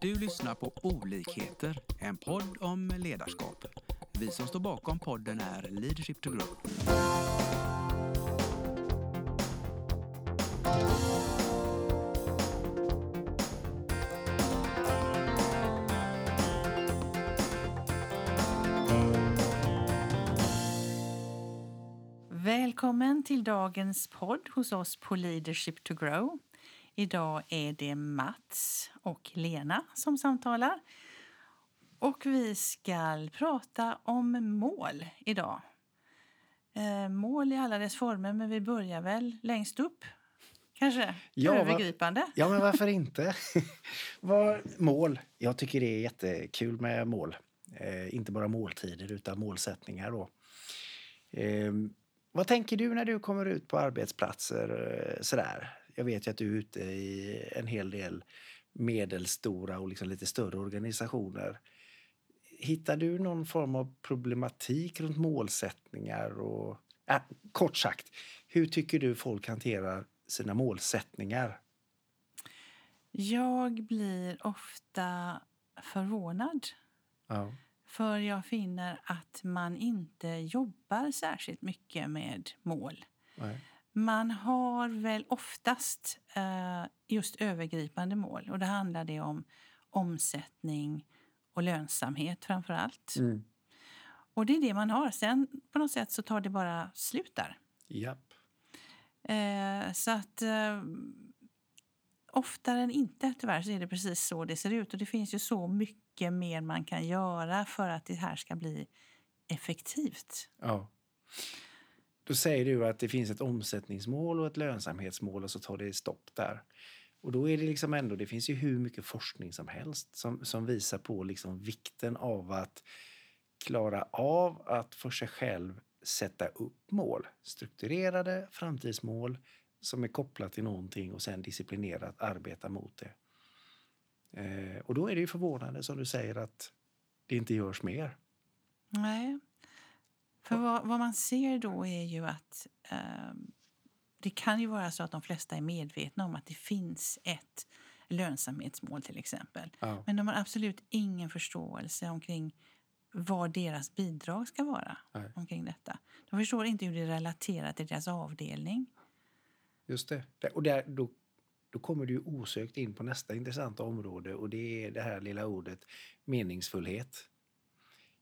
[0.00, 3.64] Du lyssnar på Olikheter, en podd om ledarskap.
[4.18, 6.48] Vi som står bakom podden är Leadership to Grow.
[22.28, 26.38] Välkommen till dagens podd hos oss på Leadership to Grow.
[26.98, 30.80] Idag är det Mats och Lena som samtalar.
[31.98, 35.62] Och vi ska prata om mål idag.
[36.76, 40.04] Eh, mål i alla dess former, men vi börjar väl längst upp.
[40.72, 42.26] Kanske Ja, övergripande.
[42.34, 43.34] Ja, men varför inte?
[44.20, 45.20] Vad- mål.
[45.38, 47.36] Jag tycker det är jättekul med mål.
[47.76, 50.10] Eh, inte bara måltider, utan målsättningar.
[50.10, 50.28] Då.
[51.30, 51.72] Eh,
[52.32, 54.68] vad tänker du när du kommer ut på arbetsplatser?
[55.16, 55.74] Eh, sådär?
[55.98, 58.24] Jag vet ju att du är ute i en hel del
[58.72, 61.60] medelstora och liksom lite större organisationer.
[62.58, 66.30] Hittar du någon form av problematik runt målsättningar?
[66.40, 66.76] Och,
[67.10, 67.22] äh,
[67.52, 68.06] kort sagt,
[68.46, 71.60] hur tycker du folk hanterar sina målsättningar?
[73.10, 75.40] Jag blir ofta
[75.82, 76.66] förvånad
[77.28, 77.54] Ja.
[77.86, 83.04] för jag finner att man inte jobbar särskilt mycket med mål.
[83.36, 83.58] Nej.
[83.98, 89.44] Man har väl oftast eh, just övergripande mål och det handlar det om
[89.90, 91.06] omsättning
[91.54, 93.14] och lönsamhet framför allt.
[93.18, 93.44] Mm.
[94.34, 95.10] Och det är det man har.
[95.10, 97.58] Sen på något sätt så tar det bara slut där.
[97.86, 98.32] Japp.
[99.22, 100.82] Eh, så att eh,
[102.32, 104.92] oftare än inte tyvärr så är det precis så det ser ut.
[104.92, 108.56] Och det finns ju så mycket mer man kan göra för att det här ska
[108.56, 108.86] bli
[109.48, 110.48] effektivt.
[110.60, 110.90] Ja.
[112.28, 115.92] Då säger du att det finns ett omsättningsmål och ett lönsamhetsmål och så tar det
[115.92, 116.62] stopp där.
[117.20, 120.44] Och då är det liksom ändå, det finns ju hur mycket forskning som helst som,
[120.44, 122.82] som visar på liksom vikten av att
[123.64, 127.26] klara av att för sig själv sätta upp mål.
[127.42, 129.38] Strukturerade framtidsmål
[129.80, 133.12] som är kopplat till någonting och sen disciplinerat arbeta mot det.
[134.40, 136.72] Eh, och då är det ju förvånande som du säger att
[137.26, 138.16] det inte görs mer.
[138.88, 139.38] Nej.
[140.48, 142.98] För vad, vad man ser då är ju att eh,
[144.18, 147.66] det kan ju vara så att de flesta är medvetna om att det finns ett
[148.08, 149.70] lönsamhetsmål till exempel.
[149.80, 150.02] Ja.
[150.06, 152.54] Men de har absolut ingen förståelse omkring
[153.12, 155.32] vad deras bidrag ska vara Nej.
[155.34, 155.98] omkring detta.
[156.30, 158.86] De förstår inte hur det relaterar till deras avdelning.
[159.86, 160.24] Just det.
[160.54, 161.10] Och där, då,
[161.70, 165.46] då kommer du osökt in på nästa intressanta område och det är det här lilla
[165.46, 165.84] ordet
[166.24, 167.24] meningsfullhet.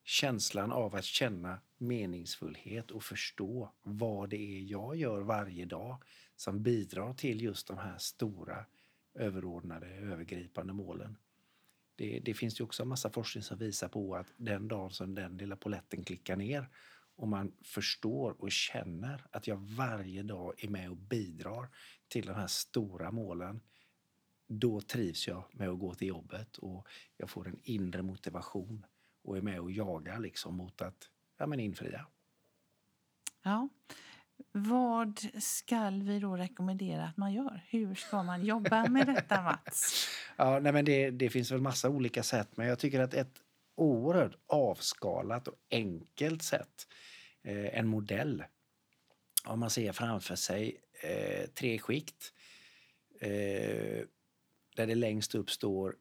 [0.04, 6.02] Känslan av att känna meningsfullhet och förstå vad det är jag gör varje dag
[6.36, 8.64] som bidrar till just de här stora
[9.14, 11.16] överordnade, övergripande målen.
[11.96, 15.14] Det, det finns ju också en massa forskning som visar på att den dagen som
[15.14, 16.68] den lilla poletten klickar ner
[17.16, 21.68] och man förstår och känner att jag varje dag är med och bidrar
[22.08, 23.60] till de här stora målen
[24.46, 28.86] då trivs jag med att gå till jobbet och jag får en inre motivation
[29.22, 32.06] och är med och jagar liksom mot att ja, men infria.
[33.42, 33.68] Ja.
[34.52, 37.64] Vad ska vi då rekommendera att man gör?
[37.68, 40.08] Hur ska man jobba med detta, Mats?
[40.36, 43.42] Ja, nej, men det, det finns väl massa olika sätt men jag tycker att ett
[43.74, 46.86] oerhört avskalat och enkelt sätt,
[47.42, 48.44] eh, en modell,
[49.44, 52.32] om man ser framför sig eh, tre skikt
[53.20, 54.04] eh,
[54.76, 55.96] där det längst upp står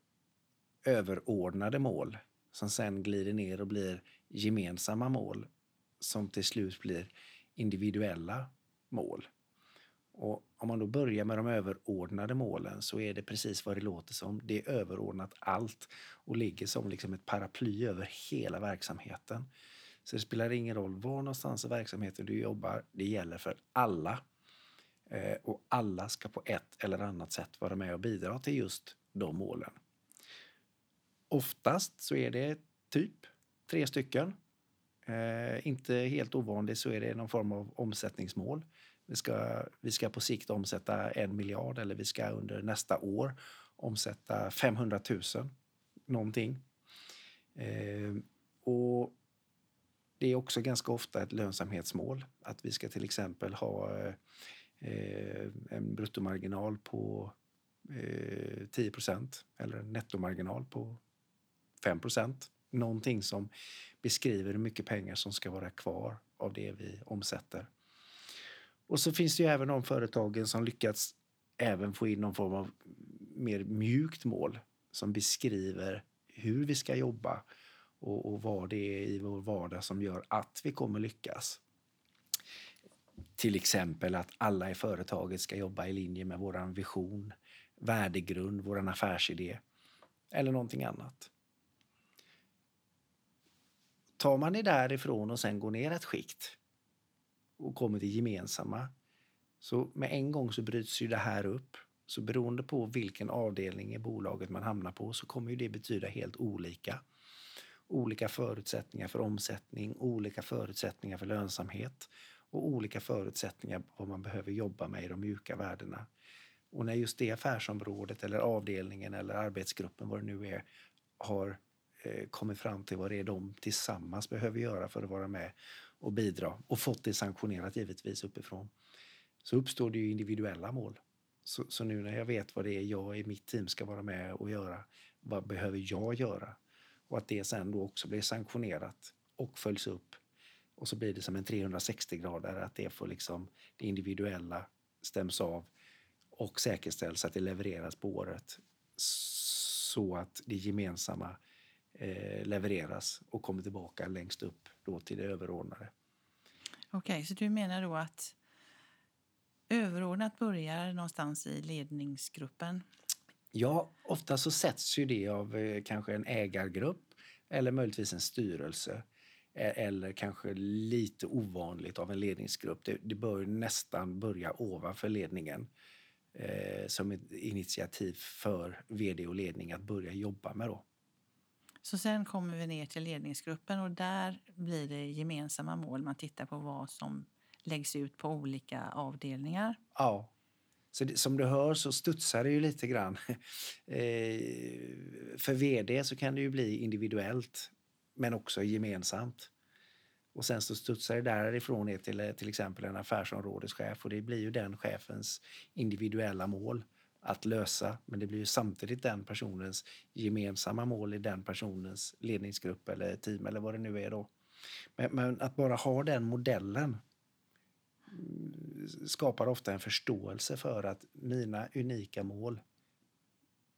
[0.86, 2.18] överordnade mål
[2.52, 4.02] som sen glider ner och blir
[4.36, 5.48] gemensamma mål
[6.00, 7.10] som till slut blir
[7.56, 8.46] individuella
[8.90, 9.28] mål.
[10.12, 13.82] Och om man då börjar med de överordnade målen så är det precis vad det
[13.82, 14.42] låter som.
[14.44, 15.88] Det är överordnat allt
[16.26, 19.46] och ligger som liksom ett paraply över hela verksamheten.
[20.04, 22.86] Så det spelar ingen roll var någonstans i verksamheten du jobbar.
[22.92, 24.20] Det gäller för alla.
[25.10, 28.96] Eh, och alla ska på ett eller annat sätt vara med och bidra till just
[29.14, 29.72] de målen.
[31.28, 32.60] Oftast så är det
[32.90, 33.26] typ
[33.70, 34.34] tre stycken.
[35.06, 38.66] Eh, inte helt ovanligt så är det någon form av omsättningsmål.
[39.06, 43.34] Vi ska, vi ska på sikt omsätta en miljard eller vi ska under nästa år
[43.76, 45.22] omsätta 500 000
[46.06, 46.64] någonting.
[47.56, 48.16] Eh,
[48.64, 49.14] och
[50.18, 52.26] det är också ganska ofta ett lönsamhetsmål.
[52.42, 53.98] Att vi ska till exempel ha
[54.80, 57.34] eh, en bruttomarginal på
[57.90, 60.98] eh, 10% eller en nettomarginal på
[61.84, 62.00] 5
[62.76, 63.50] Någonting som
[64.02, 67.68] beskriver hur mycket pengar som ska vara kvar av det vi omsätter.
[68.88, 71.16] Och så finns det ju även de företagen som lyckats
[71.58, 72.72] även få in någon form av
[73.36, 74.60] mer mjukt mål
[74.92, 77.44] som beskriver hur vi ska jobba
[78.00, 81.60] och, och vad det är i vår vardag som gör att vi kommer lyckas.
[83.36, 87.34] Till exempel att alla i företaget ska jobba i linje med vår vision,
[87.76, 89.60] värdegrund, vår affärsidé
[90.32, 91.32] eller någonting annat.
[94.26, 96.58] Tar man det därifrån och sen går ner ett skikt
[97.60, 98.88] och kommer till gemensamma
[99.60, 101.78] så med en gång så bryts ju det här upp.
[102.06, 106.08] Så beroende på vilken avdelning i bolaget man hamnar på så kommer ju det betyda
[106.08, 107.00] helt olika.
[107.88, 112.10] Olika förutsättningar för omsättning, olika förutsättningar för lönsamhet
[112.50, 116.06] och olika förutsättningar vad man behöver jobba med i de mjuka värdena.
[116.72, 120.64] Och när just det affärsområdet eller avdelningen eller arbetsgruppen, vad det nu är,
[121.18, 121.58] har
[122.06, 125.52] Eh, kommit fram till vad det är de tillsammans behöver göra för att vara med
[126.00, 128.70] och bidra och fått det sanktionerat givetvis uppifrån,
[129.44, 131.00] så uppstår det ju individuella mål.
[131.44, 134.02] Så, så, nu när jag vet vad det är jag i mitt team ska vara
[134.02, 134.86] med och göra,
[135.20, 136.56] vad behöver jag göra?
[137.08, 140.16] Och att det sen då också blir sanktionerat och följs upp.
[140.76, 144.66] Och så blir det som en 360-gradare, att det får liksom det individuella
[145.02, 145.66] stäms av
[146.30, 148.60] och säkerställs att det levereras på året
[148.98, 151.38] så att det gemensamma
[152.00, 155.90] eh, levereras och kommer tillbaka längst upp då till det överordnade.
[156.92, 158.36] Okej, okay, så du menar då att
[159.70, 162.84] överordnat börjar någonstans i ledningsgruppen?
[163.52, 167.14] Ja, ofta så sätts ju det av eh, kanske en ägargrupp
[167.50, 169.04] eller möjligtvis en styrelse.
[169.54, 172.84] E eller kanske lite ovanligt av en ledningsgrupp.
[172.84, 175.68] Det, det bör nästan börja ovanför ledningen
[176.34, 180.68] eh, som ett initiativ för vd och ledning att börja jobba med.
[180.68, 180.86] Då.
[181.86, 186.04] Så sen kommer vi ner till ledningsgruppen och där blir det gemensamma mål.
[186.04, 187.26] Man tittar på vad som
[187.64, 189.76] läggs ut på olika avdelningar.
[189.98, 190.34] Ja.
[190.92, 193.18] Så det, som du hör så studsar det ju lite grann.
[193.88, 194.40] Eh,
[195.38, 197.72] för vd så kan det ju bli individuellt
[198.16, 199.50] men också gemensamt.
[200.34, 204.22] Och sen så studsar det därifrån ner till eh, till exempel en affärsområdeschef och det
[204.22, 205.42] blir ju den chefens
[205.74, 206.84] individuella mål
[207.26, 207.98] att lösa.
[208.06, 213.46] Men det blir ju samtidigt den personens gemensamma mål i den personens ledningsgrupp eller team
[213.46, 214.30] eller vad det nu är då.
[214.96, 216.98] Men, men att bara ha den modellen
[218.12, 222.62] mm, skapar ofta en förståelse för att mina unika mål,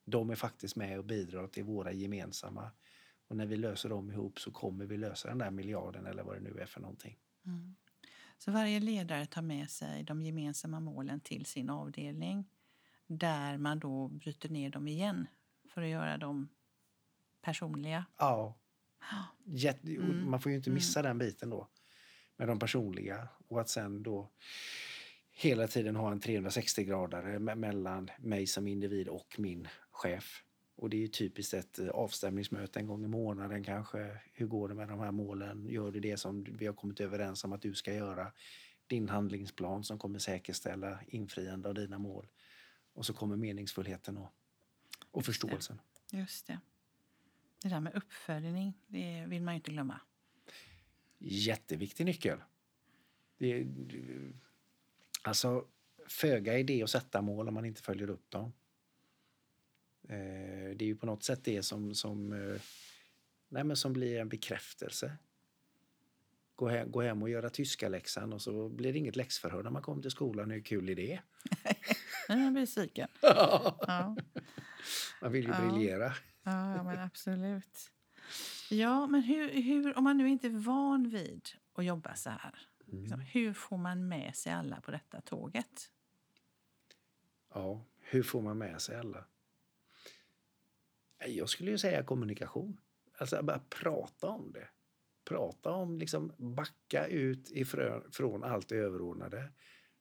[0.06, 2.72] de är faktiskt med och bidrar till våra gemensamma.
[3.28, 6.36] Och när vi löser dem ihop så kommer vi lösa den där miljarden eller vad
[6.36, 7.18] det nu är för någonting.
[7.46, 7.76] Mm.
[8.38, 12.46] Så varje ledare tar med sig de gemensamma målen till sin avdelning
[13.08, 15.28] där man då bryter ner dem igen
[15.70, 16.50] för att göra dem
[17.42, 18.06] personliga.
[18.18, 18.58] Ja.
[19.46, 20.30] Jätte, mm.
[20.30, 21.10] Man får ju inte missa mm.
[21.10, 21.68] den biten då
[22.38, 24.30] med de personliga och att sen då
[25.32, 30.44] hela tiden ha en 360-gradare mellan mig som individ och min chef.
[30.76, 34.20] Och det är ju typiskt ett eh, avstämningsmöte en gång i månaden kanske.
[34.34, 35.68] Hur går det med de här målen?
[35.70, 38.32] Gör du det som vi har kommit överens om att du ska göra?
[38.88, 42.28] Din handlingsplan som kommer säkerställa infriande av dina mål.
[42.98, 44.34] Och så kommer meningsfullheten och,
[45.12, 45.82] och förståelsen.
[46.12, 46.18] Det.
[46.18, 46.60] Just det.
[47.62, 50.00] Det där med uppföljning, det vill man ju inte glömma.
[51.18, 52.40] Jätteviktig nyckel.
[53.38, 53.68] Det,
[55.22, 55.68] alltså,
[56.08, 58.54] föga idé att sätta mål om man inte följer upp dem.
[60.04, 62.62] Eh, det är ju på något sätt det som, som, eh,
[63.50, 65.18] nej som blir en bekräftelse.
[66.58, 69.70] Gå hem, gå hem och göra tyska läxan och så blir det inget läxförhör när
[69.70, 70.52] man kommer till skolan.
[70.52, 71.20] Hur kul är det?
[72.28, 73.08] Jag blir besviken.
[73.22, 74.18] ja.
[75.22, 75.62] Man vill ju ja.
[75.62, 76.14] briljera.
[76.44, 77.92] Ja, men absolut.
[78.70, 82.60] Ja, men hur, hur, om man nu inte är van vid att jobba så här,
[82.88, 83.02] mm.
[83.02, 85.92] liksom, hur får man med sig alla på detta tåget?
[87.54, 89.26] Ja, hur får man med sig alla?
[91.28, 92.80] Jag skulle ju säga kommunikation.
[93.18, 94.68] Alltså bara prata om det.
[95.28, 99.52] Prata om, liksom backa ut ifrån från allt det överordnade.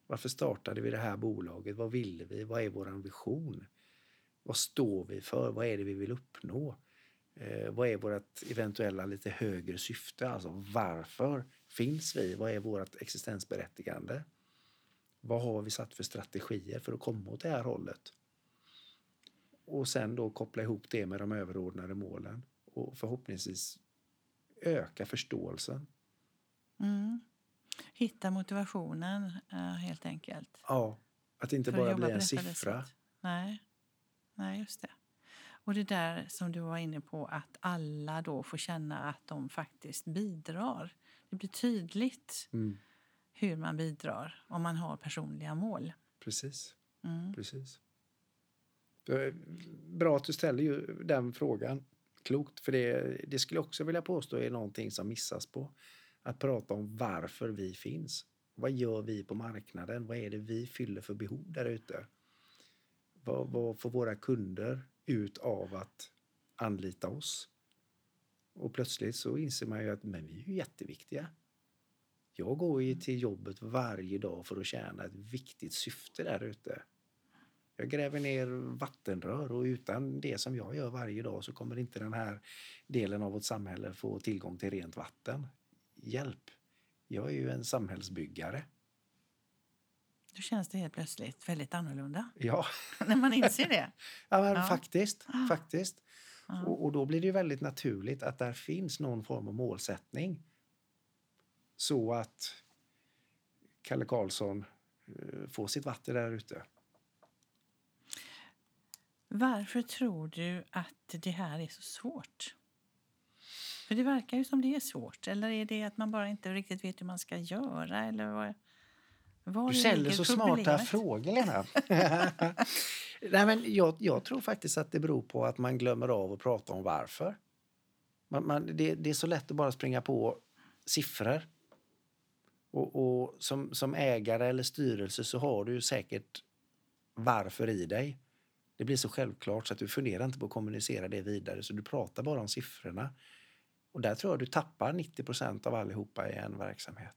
[0.07, 1.75] Varför startade vi det här bolaget?
[1.75, 2.43] Vad ville vi?
[2.43, 3.65] Vad är vår vision?
[4.43, 5.51] Vad står vi för?
[5.51, 6.75] Vad är det vi vill uppnå?
[7.35, 10.29] Eh, vad är vårt eventuella lite högre syfte?
[10.29, 12.35] Alltså varför finns vi?
[12.35, 14.23] Vad är vårt existensberättigande?
[15.21, 18.13] Vad har vi satt för strategier för att komma åt det här hållet?
[19.65, 22.43] Och sen då koppla ihop det med de överordnade målen
[22.73, 23.79] och förhoppningsvis
[24.61, 25.87] öka förståelsen.
[26.79, 27.21] Mm.
[27.93, 29.23] Hitta motivationen
[29.53, 30.49] uh, helt enkelt.
[30.67, 30.99] Ja,
[31.37, 32.85] att det inte bara blir en siffra.
[33.21, 33.63] Nej.
[34.33, 34.89] Nej, just det.
[35.67, 39.49] Och det där som du var inne på, att alla då får känna att de
[39.49, 40.95] faktiskt bidrar.
[41.29, 42.77] Det blir tydligt mm.
[43.33, 45.93] hur man bidrar om man har personliga mål.
[46.19, 46.75] Precis.
[47.03, 47.33] Mm.
[47.33, 47.79] Precis.
[49.85, 51.85] Bra att du ställer ju den frågan.
[52.27, 55.73] Klokt, för det, det skulle jag också vilja påstå är någonting som missas på.
[56.21, 58.25] Att prata om varför vi finns.
[58.55, 60.07] Vad gör vi på marknaden?
[60.07, 62.07] Vad är det vi fyller för behov där ute?
[63.13, 66.11] Vad, vad får våra kunder ut av att
[66.55, 67.49] anlita oss?
[68.53, 71.27] Och plötsligt så inser man ju att men vi är ju jätteviktiga.
[72.33, 76.83] Jag går ju till jobbet varje dag för att tjäna ett viktigt syfte där ute.
[77.79, 81.99] Jag gräver ner vattenrör och utan det som jag gör varje dag så kommer inte
[81.99, 82.41] den här
[82.87, 85.47] delen av vårt samhälle få tillgång till rent vatten.
[85.95, 86.51] Hjälp!
[87.07, 88.63] Jag är ju en samhällsbyggare.
[90.35, 92.29] Då känns det helt plötsligt väldigt annorlunda.
[92.35, 92.65] Ja.
[93.07, 93.91] När man inser det.
[94.29, 94.63] ja, men Ja.
[94.67, 95.27] faktiskt.
[95.49, 96.01] faktiskt.
[96.47, 96.65] Ja.
[96.65, 100.43] Och, och då blir det ju väldigt naturligt att där finns någon form av målsättning.
[101.75, 102.53] Så att
[103.81, 104.65] Kalle Karlsson
[105.19, 106.63] eh, får sitt vatten där ute.
[109.27, 112.55] Varför tror du att det här är så svårt?
[113.87, 115.27] För det verkar ju som det är svårt.
[115.27, 118.05] Eller är det att man bara inte riktigt vet hur man ska göra?
[118.05, 118.53] Eller vad,
[119.43, 121.65] var Du ställer så smarta frågor, Lena.
[123.31, 126.39] Nej, men jag, jag tror faktiskt att det beror på att man glömmer av att
[126.39, 127.37] prata om varför.
[128.27, 130.39] Man, man, det, det är så lätt att bara springa på
[130.85, 131.47] siffror.
[132.71, 136.43] Och, och som, som ägare eller styrelse så har du säkert
[137.13, 138.19] varför i dig.
[138.77, 141.73] Det blir så självklart så att du funderar inte på att kommunicera det vidare så
[141.73, 143.13] du pratar bara om siffrorna.
[143.91, 147.15] Och där tror jag du tappar 90% av allihopa i en verksamhet.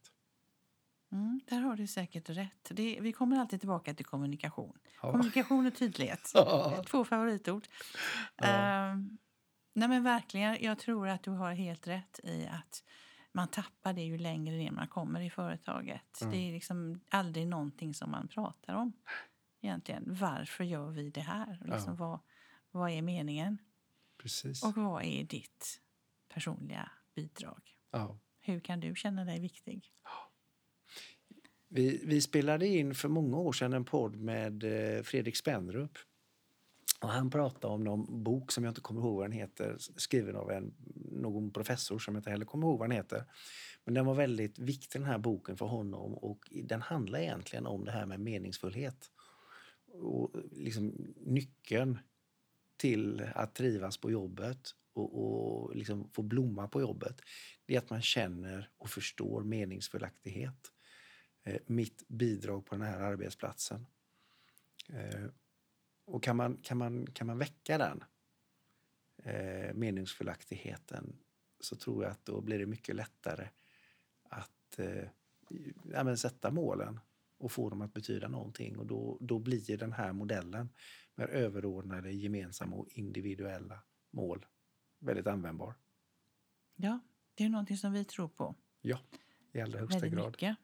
[1.12, 2.70] Mm, där har du säkert rätt.
[2.70, 4.78] Det, vi kommer alltid tillbaka till kommunikation.
[5.02, 5.12] Ja.
[5.12, 6.30] Kommunikation och tydlighet.
[6.34, 6.84] Ja.
[6.86, 7.66] Två favoritord.
[8.36, 8.46] Ja.
[8.46, 9.18] Ehm,
[9.72, 12.82] nej men verkligen, jag tror att du har helt rätt i att
[13.32, 16.20] man tappar det ju längre ner man kommer i företaget.
[16.20, 16.32] Mm.
[16.32, 18.92] Det är liksom aldrig någonting som man pratar om
[19.60, 20.04] egentligen.
[20.06, 21.62] Varför gör vi det här?
[21.64, 22.20] Liksom, vad,
[22.70, 23.58] vad är meningen?
[24.18, 24.64] Precis.
[24.64, 25.80] Och vad är ditt
[26.28, 27.76] personliga bidrag?
[27.90, 28.18] Ja.
[28.40, 29.92] Hur kan du känna dig viktig?
[31.68, 35.98] Vi, vi spelade in för många år sedan en podd med eh, Fredrik Spendrup.
[37.00, 40.36] Och han pratade om någon bok som jag inte kommer ihåg vad den heter, skriven
[40.36, 40.74] av en,
[41.12, 43.24] någon professor som jag inte heller kommer ihåg vad den heter.
[43.84, 47.84] Men den var väldigt viktig den här boken för honom och den handlar egentligen om
[47.84, 49.10] det här med meningsfullhet.
[49.92, 51.98] Och liksom nyckeln
[52.76, 57.20] till att trivas på jobbet och, och liksom få blomma på jobbet,
[57.66, 60.72] det är att man känner och förstår meningsfullaktighet
[61.42, 63.86] eh, mitt bidrag på den här arbetsplatsen.
[64.88, 65.24] Eh,
[66.04, 68.04] och kan man, kan man, kan man väcka den
[69.16, 71.16] eh, meningsfullaktigheten
[71.60, 73.48] så tror jag att då blir det mycket lättare
[74.22, 75.08] att eh,
[75.92, 77.00] ja, men sätta målen
[77.40, 78.78] och få dem att betyda någonting.
[78.78, 80.68] Och då, då blir den här modellen
[81.14, 84.46] med överordnade, gemensamma och individuella mål
[84.98, 85.74] väldigt användbar.
[86.76, 87.00] Ja,
[87.34, 88.98] det är någonting som vi tror på Ja,
[89.52, 90.26] i allra högsta väldigt grad.
[90.26, 90.56] mycket.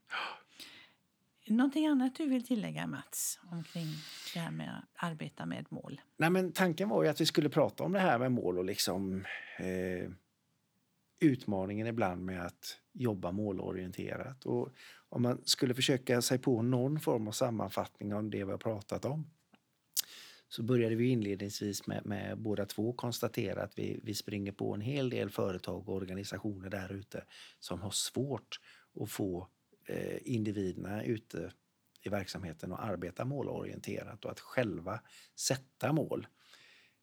[1.48, 3.86] Någonting annat du vill tillägga, Mats, omkring
[4.34, 6.00] det här med att arbeta med mål?
[6.16, 8.64] Nej, men tanken var ju att vi skulle prata om det här med mål och
[8.64, 9.24] liksom
[9.58, 10.10] eh,
[11.20, 14.46] utmaningen ibland med att jobba målorienterat.
[14.46, 14.68] Och
[15.08, 19.04] om man skulle försöka sig på någon form av sammanfattning av det vi har pratat
[19.04, 19.30] om
[20.48, 24.80] så började vi inledningsvis med, med båda två konstatera att vi, vi springer på en
[24.80, 27.24] hel del företag och organisationer där ute
[27.60, 28.60] som har svårt
[29.00, 29.48] att få
[29.88, 31.52] eh, individerna ute
[32.02, 35.00] i verksamheten att arbeta målorienterat och att själva
[35.34, 36.26] sätta mål.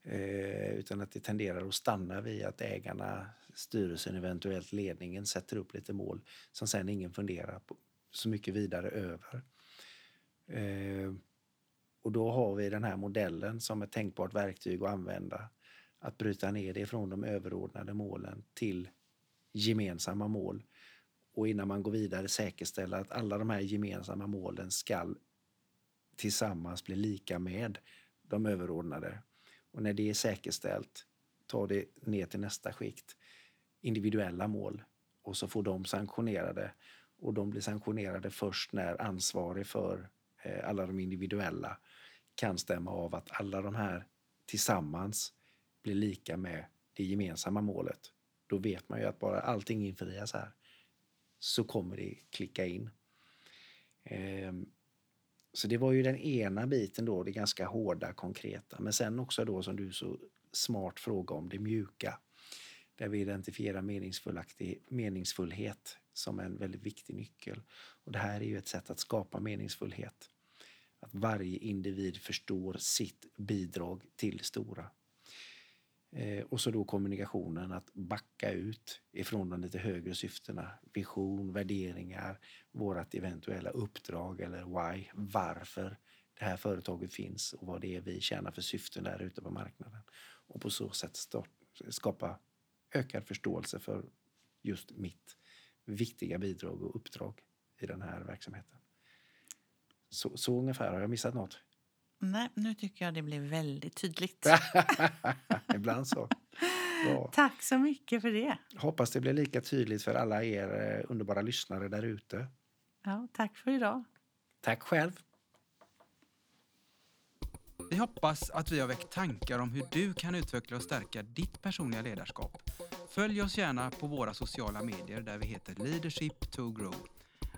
[0.03, 5.73] Eh, utan att det tenderar att stanna vid att ägarna, styrelsen, eventuellt ledningen sätter upp
[5.73, 7.75] lite mål som sen ingen funderar på
[8.11, 9.41] så mycket vidare över.
[10.47, 11.13] Eh,
[12.01, 15.49] och då har vi den här modellen som ett tänkbart verktyg att använda.
[15.99, 18.89] Att bryta ner det från de överordnade målen till
[19.51, 20.63] gemensamma mål.
[21.33, 25.15] Och innan man går vidare säkerställa att alla de här gemensamma målen ska
[26.15, 27.77] tillsammans bli lika med
[28.21, 29.19] de överordnade.
[29.73, 31.05] Och när det är säkerställt,
[31.47, 33.15] ta det ner till nästa skikt.
[33.81, 34.83] Individuella mål.
[35.21, 36.73] Och så får de sanktionerade.
[37.17, 40.09] Och de blir sanktionerade först när ansvarig för
[40.43, 41.77] eh, alla de individuella
[42.35, 44.07] kan stämma av att alla de här
[44.45, 45.33] tillsammans
[45.83, 47.99] blir lika med det gemensamma målet.
[48.47, 50.51] Då vet man ju att bara allting infrias här
[51.39, 52.89] så kommer det klicka in.
[54.03, 54.65] Ehm,
[55.53, 58.79] så det var ju den ena biten då, det ganska hårda, konkreta.
[58.79, 60.19] Men sen också då som du så
[60.51, 62.19] smart fråga om det mjuka.
[62.95, 63.81] Där vi identifierar
[64.89, 67.61] meningsfullhet som en väldigt viktig nyckel.
[68.03, 70.29] Och det här är ju ett sätt att skapa meningsfullhet.
[70.99, 74.89] Att varje individ förstår sitt bidrag till det stora.
[76.15, 80.71] Eh, och så då kommunikationen, att backa ut ifrån de lite högre syftena.
[80.93, 82.39] Vision, värderingar,
[82.71, 85.97] vårt eventuella uppdrag eller why, varför
[86.39, 89.51] det här företaget finns och vad det är vi tjänar för syften där ute på
[89.51, 90.01] marknaden.
[90.47, 91.49] Och på så sätt start,
[91.89, 92.39] skapa
[92.93, 94.05] ökad förståelse för
[94.61, 95.37] just mitt
[95.85, 97.41] viktiga bidrag och uppdrag
[97.79, 98.77] i den här verksamheten.
[100.09, 100.91] Så, så ungefär.
[100.93, 101.59] Har jag missat något?
[102.25, 104.47] Nej, nu tycker jag det blir väldigt tydligt.
[105.75, 106.29] Ibland så.
[107.05, 107.29] Bra.
[107.33, 108.57] Tack så mycket för det.
[108.75, 112.47] Hoppas det blir lika tydligt för alla er eh, underbara lyssnare där ute.
[113.03, 114.03] Ja, tack för idag.
[114.61, 115.11] Tack själv.
[117.89, 121.61] Vi hoppas att vi har väckt tankar om hur du kan utveckla och stärka ditt
[121.61, 122.61] personliga ledarskap.
[123.09, 126.95] Följ oss gärna på våra sociala medier där vi heter Leadership to Grow.